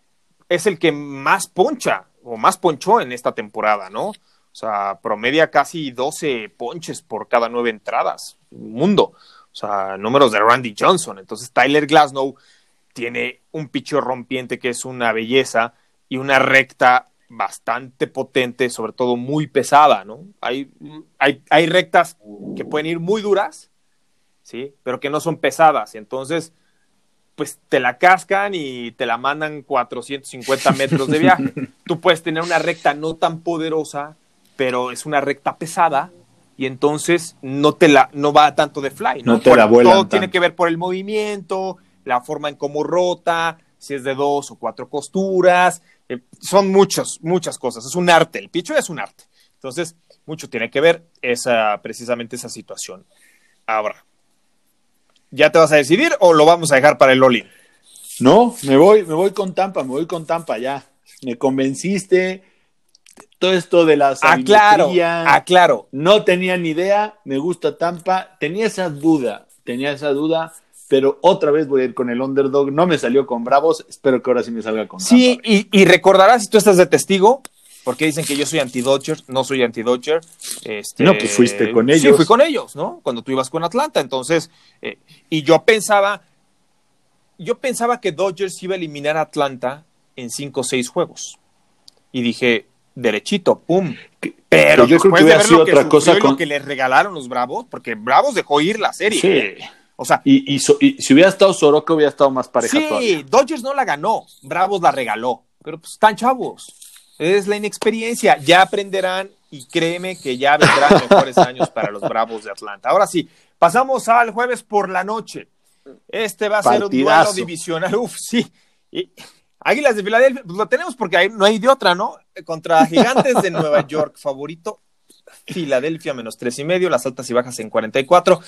[0.51, 4.09] es el que más poncha o más ponchó en esta temporada, ¿no?
[4.09, 4.15] O
[4.53, 8.37] sea, promedia casi 12 ponches por cada nueve entradas.
[8.51, 9.15] Mundo.
[9.15, 11.19] O sea, números de Randy Johnson.
[11.19, 12.37] Entonces, Tyler Glasnow
[12.93, 15.73] tiene un picho rompiente que es una belleza
[16.11, 20.27] y una recta bastante potente, sobre todo muy pesada, ¿no?
[20.43, 20.71] Hay,
[21.19, 22.19] hay, hay rectas
[22.55, 23.71] que pueden ir muy duras,
[24.43, 24.75] ¿sí?
[24.83, 25.95] Pero que no son pesadas.
[25.95, 26.53] Entonces,
[27.37, 31.53] pues te la cascan y te la mandan 450 metros de viaje.
[31.85, 34.17] Tú puedes tener una recta no tan poderosa,
[34.57, 36.11] pero es una recta pesada
[36.57, 39.39] y entonces no te la no va tanto de fly, ¿no?
[39.39, 43.93] te la Todo tiene que ver por el movimiento, la forma en cómo rota, si
[43.95, 48.49] es de dos o cuatro costuras, eh, son muchas muchas cosas, es un arte, el
[48.49, 49.25] picho es un arte.
[49.55, 53.05] Entonces, mucho tiene que ver esa precisamente esa situación.
[53.67, 54.07] Ahora,
[55.31, 57.45] ¿Ya te vas a decidir o lo vamos a dejar para el Loli?
[58.21, 60.85] No, me voy, me voy con Tampa, me voy con Tampa ya.
[61.23, 62.43] Me convenciste.
[63.39, 64.91] Todo esto de la Aclaro,
[65.27, 65.89] aclaro.
[65.93, 68.37] No tenía ni idea, me gusta Tampa.
[68.41, 70.55] Tenía esa duda, tenía esa duda,
[70.89, 72.73] pero otra vez voy a ir con el underdog.
[72.73, 75.85] No me salió con Bravos, espero que ahora sí me salga con Sí, y, y
[75.85, 77.43] recordarás, si tú estás de testigo,
[77.87, 80.21] porque dicen que yo soy anti-Dodger, no soy anti-Dodger.
[80.65, 82.03] Este, no, pues fuiste con ellos.
[82.03, 82.99] Sí, fui con ellos, ¿no?
[83.05, 84.01] Cuando tú ibas con Atlanta.
[84.01, 84.51] Entonces,
[84.83, 84.99] eh,
[85.31, 86.23] y yo pensaba,
[87.39, 89.85] yo pensaba que Dodgers iba a eliminar a Atlanta
[90.17, 91.39] en cinco o seis juegos.
[92.11, 93.95] Y dije, derechito, pum.
[94.49, 96.33] Pero yo creo que lo que otra cosa con...
[96.33, 99.21] lo que les regalaron los Bravos, porque Bravos dejó ir la serie.
[99.21, 99.29] Sí.
[99.29, 99.59] ¿eh?
[99.95, 102.99] O sea, y, si hubiera estado Soroka, hubiera estado más pareja.
[102.99, 105.45] Sí, Dodgers no la ganó, Bravos la regaló.
[105.63, 106.67] Pero pues están chavos.
[107.19, 108.39] Es la inexperiencia.
[108.39, 112.91] Ya aprenderán y créeme que ya vendrán mejores años para los Bravos de Atlanta.
[112.91, 115.49] Ahora sí, pasamos al jueves por la noche.
[116.09, 117.95] Este va a ser un duelo divisional.
[117.95, 118.51] Uf, sí.
[118.91, 119.13] Y
[119.61, 122.17] Águilas de Filadelfia, pues lo tenemos porque no hay de otra, ¿no?
[122.45, 124.81] Contra Gigantes de Nueva York, favorito.
[125.47, 128.41] Filadelfia menos tres y medio, las altas y bajas en 44.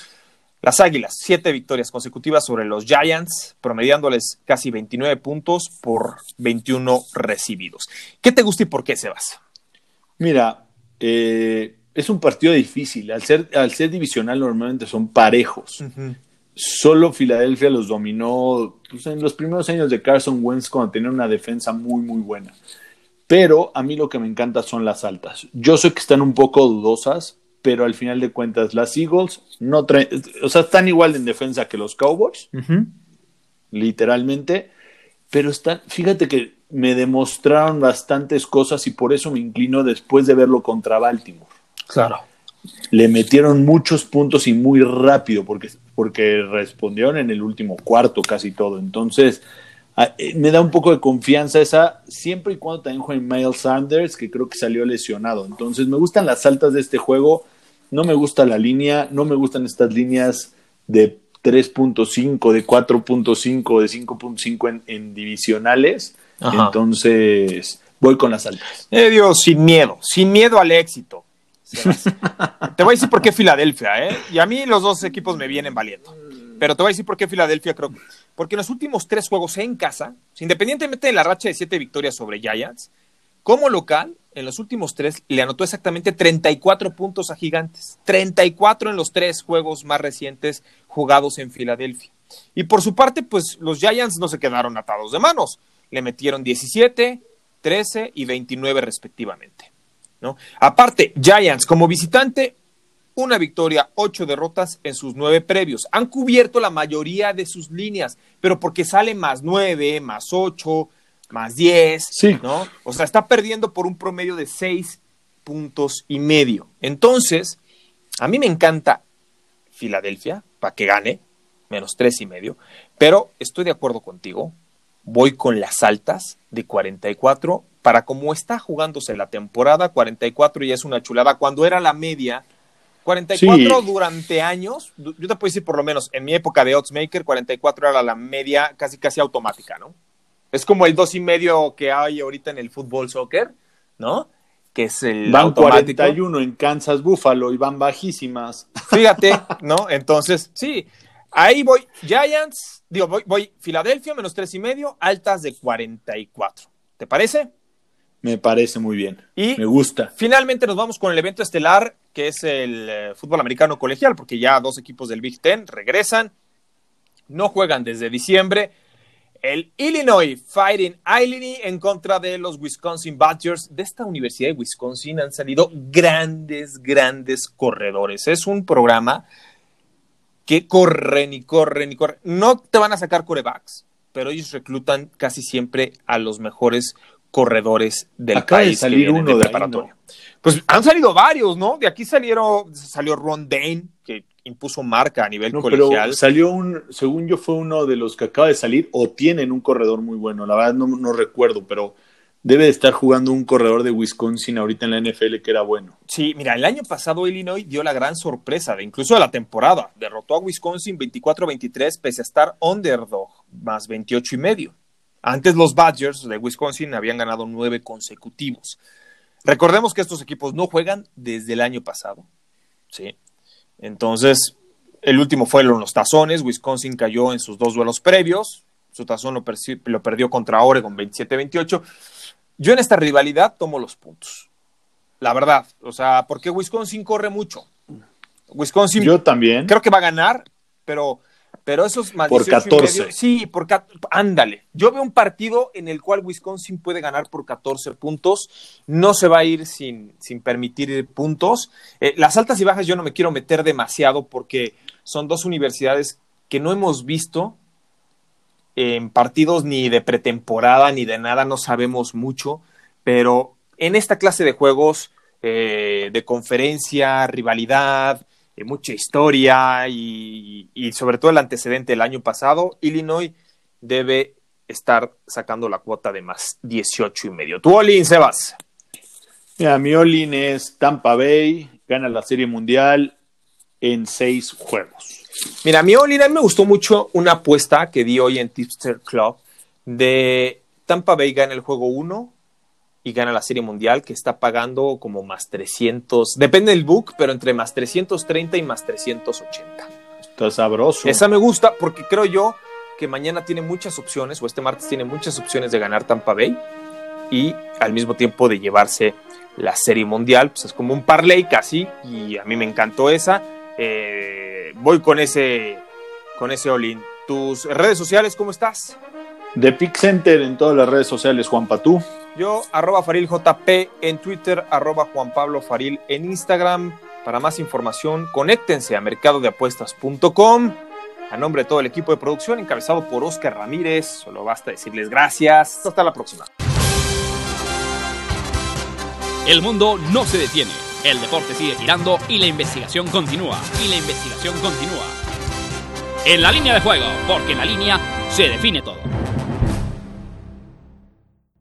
[0.61, 7.85] Las Águilas, siete victorias consecutivas sobre los Giants, promediándoles casi 29 puntos por 21 recibidos.
[8.21, 9.41] ¿Qué te gusta y por qué, Sebas?
[10.19, 10.67] Mira,
[10.99, 13.11] eh, es un partido difícil.
[13.13, 15.83] Al ser, al ser divisional normalmente son parejos.
[16.55, 21.29] Solo Filadelfia los dominó pues, en los primeros años de Carson Wentz cuando tenía una
[21.29, 22.53] defensa muy, muy buena.
[23.29, 25.47] Pero a mí lo que me encanta son las altas.
[25.53, 29.85] Yo sé que están un poco dudosas, pero al final de cuentas las Eagles no
[29.85, 30.09] traen,
[30.43, 32.49] o sea, están igual en defensa que los Cowboys,
[33.71, 34.71] literalmente,
[35.31, 40.35] pero están, fíjate que me demostraron bastantes cosas y por eso me inclino después de
[40.35, 41.51] verlo contra Baltimore.
[41.87, 42.19] Claro.
[42.91, 48.53] le metieron muchos puntos y muy rápido porque, porque respondieron en el último cuarto casi
[48.53, 48.79] todo.
[48.79, 49.43] Entonces,
[50.35, 54.31] me da un poco de confianza esa, siempre y cuando también juegue Miles Sanders, que
[54.31, 55.45] creo que salió lesionado.
[55.45, 57.45] Entonces, me gustan las altas de este juego,
[57.91, 60.53] no me gusta la línea, no me gustan estas líneas
[60.87, 66.15] de 3.5, de 4.5, de 5.5 en, en, divisionales.
[66.41, 68.87] Entonces, voy con las altas.
[68.91, 71.25] Eh, Dios, sin miedo, sin miedo al éxito.
[72.77, 74.17] te voy a decir por qué Filadelfia, ¿eh?
[74.33, 76.15] Y a mí los dos equipos me vienen valiendo.
[76.59, 77.91] Pero te voy a decir por qué Filadelfia creo.
[78.39, 82.15] Porque en los últimos tres juegos en casa, independientemente de la racha de siete victorias
[82.15, 82.93] sobre Giants,
[83.43, 87.99] como local, en los últimos tres le anotó exactamente 34 puntos a Gigantes.
[88.05, 92.13] 34 en los tres juegos más recientes jugados en Filadelfia.
[92.55, 95.59] Y por su parte, pues los Giants no se quedaron atados de manos.
[95.91, 97.21] Le metieron 17,
[97.61, 99.73] 13 y 29 respectivamente.
[100.21, 100.37] ¿no?
[100.61, 102.55] Aparte, Giants como visitante,
[103.19, 105.89] una victoria, ocho derrotas en sus nueve previos.
[105.91, 110.89] Han cubierto la mayoría de sus líneas, pero porque sale más nueve, más ocho,
[111.29, 112.05] más diez,
[112.45, 112.69] ¿no?
[112.85, 115.01] O sea, está perdiendo por un promedio de seis
[115.43, 116.69] puntos y medio.
[116.81, 117.59] Entonces,
[118.21, 119.03] a mí me encanta
[119.73, 121.19] Filadelfia para que gane,
[121.71, 122.57] menos tres y medio,
[122.99, 124.53] pero estoy de acuerdo contigo.
[125.03, 130.85] Voy con las altas de 44 para cómo está jugándose la temporada, 44 ya es
[130.85, 131.39] una chulada.
[131.39, 132.45] Cuando era la media,
[133.09, 137.25] 44 durante años, yo te puedo decir por lo menos en mi época de Oddsmaker,
[137.25, 139.95] 44 era la media casi casi automática, ¿no?
[140.53, 143.55] Es como el dos y medio que hay ahorita en el fútbol soccer,
[143.97, 144.29] ¿no?
[144.75, 145.97] Que es el van automático.
[145.97, 148.69] 41 en Kansas Buffalo y van bajísimas.
[148.91, 149.89] Fíjate, ¿no?
[149.89, 150.87] Entonces, sí,
[151.31, 151.89] ahí voy.
[152.03, 156.69] Giants, digo, voy, voy Filadelfia menos tres y medio, altas de 44.
[156.99, 157.49] ¿Te parece?
[158.21, 159.23] Me parece muy bien.
[159.37, 160.13] Y me gusta.
[160.15, 164.41] Finalmente nos vamos con el evento estelar, que es el eh, fútbol americano colegial, porque
[164.41, 166.33] ya dos equipos del Big Ten regresan.
[167.29, 168.73] No juegan desde diciembre.
[169.41, 173.69] El Illinois Fighting Illini en contra de los Wisconsin Badgers.
[173.71, 178.27] De esta Universidad de Wisconsin han salido grandes, grandes corredores.
[178.27, 179.25] Es un programa
[180.45, 182.19] que corren y corren y corren.
[182.25, 186.97] No te van a sacar corebacks, pero ellos reclutan casi siempre a los mejores
[187.31, 188.71] corredores del país.
[188.71, 189.97] De salir uno de, preparatoria.
[190.41, 191.79] Pues han salido varios, ¿no?
[191.79, 196.15] De aquí salieron, salió Ron Dane, que impuso marca a nivel colegial.
[196.15, 199.61] salió un, según yo, fue uno de los que acaba de salir o tienen un
[199.61, 200.47] corredor muy bueno.
[200.47, 201.95] La verdad no, recuerdo, pero
[202.43, 205.99] debe de estar jugando un corredor de Wisconsin ahorita en la NFL que era bueno.
[206.07, 209.91] Sí, mira, el año pasado Illinois dio la gran sorpresa, de incluso de la temporada.
[209.97, 214.75] Derrotó a Wisconsin 24-23 pese a estar underdog, más 28 y medio.
[215.29, 218.79] Antes los Badgers de Wisconsin habían ganado nueve consecutivos.
[219.45, 222.25] Recordemos que estos equipos no juegan desde el año pasado.
[222.89, 223.15] ¿sí?
[223.79, 224.57] Entonces,
[225.03, 226.41] el último fue en los tazones.
[226.41, 228.65] Wisconsin cayó en sus dos duelos previos.
[228.91, 229.45] Su tazón lo,
[229.85, 231.83] lo perdió contra Oregon 27-28.
[232.57, 234.49] Yo en esta rivalidad tomo los puntos.
[235.21, 235.67] La verdad.
[235.83, 237.67] O sea, porque Wisconsin corre mucho.
[238.49, 239.03] Wisconsin.
[239.03, 239.67] Yo también.
[239.67, 240.45] Creo que va a ganar,
[240.87, 241.21] pero
[241.69, 243.13] pero esos más Por 14.
[243.13, 243.67] sí, por
[244.11, 244.65] ándale.
[244.73, 248.49] Yo veo un partido en el cual Wisconsin puede ganar por 14 puntos.
[248.87, 251.71] No se va a ir sin, sin permitir puntos.
[252.01, 256.19] Eh, las altas y bajas yo no me quiero meter demasiado porque son dos universidades
[256.49, 257.55] que no hemos visto
[258.75, 262.63] en partidos ni de pretemporada ni de nada, no sabemos mucho,
[263.05, 265.11] pero en esta clase de juegos
[265.43, 268.27] eh, de conferencia, rivalidad,
[268.59, 273.31] eh, mucha historia y, sobre todo el antecedente del año pasado, Illinois
[273.81, 274.35] debe
[274.67, 277.61] estar sacando la cuota de más 18 y medio.
[277.61, 278.57] ¿Tu Olin, Sebas?
[279.59, 283.17] Mira, mi Olin es Tampa Bay, gana la Serie Mundial
[283.81, 285.25] en seis juegos.
[285.65, 289.01] Mira, mi Olin, a mí me gustó mucho una apuesta que di hoy en Tipster
[289.01, 289.37] Club
[289.85, 292.33] de Tampa Bay gana el juego 1,
[293.03, 297.33] y gana la Serie Mundial, que está pagando como más 300, depende del book, pero
[297.33, 299.89] entre más 330 y más 380.
[300.21, 301.09] Está sabroso.
[301.09, 302.55] Esa me gusta porque creo yo
[302.99, 306.59] que mañana tiene muchas opciones, o este martes tiene muchas opciones de ganar Tampa Bay
[307.31, 309.15] y al mismo tiempo de llevarse
[309.57, 310.51] la Serie Mundial.
[310.51, 313.43] Pues es como un parlay casi, y a mí me encantó esa.
[313.79, 315.79] Eh, voy con ese,
[316.39, 317.01] con ese all-in.
[317.27, 318.97] ¿Tus redes sociales cómo estás?
[319.59, 322.03] The Pick Center en todas las redes sociales, Juan Patú.
[322.39, 326.97] Yo, arroba FarilJP en Twitter, arroba Juan Pablo Faril en Instagram.
[327.25, 330.73] Para más información, conéctense a mercadodeapuestas.com.
[331.33, 335.11] A nombre de todo el equipo de producción, encabezado por Oscar Ramírez, solo basta decirles
[335.11, 335.85] gracias.
[335.85, 336.45] Hasta la próxima.
[339.47, 340.71] El mundo no se detiene
[341.05, 343.59] El deporte sigue girando y la investigación continúa.
[343.85, 345.05] Y la investigación continúa.
[346.25, 348.99] En la línea de juego, porque en la línea se define todo.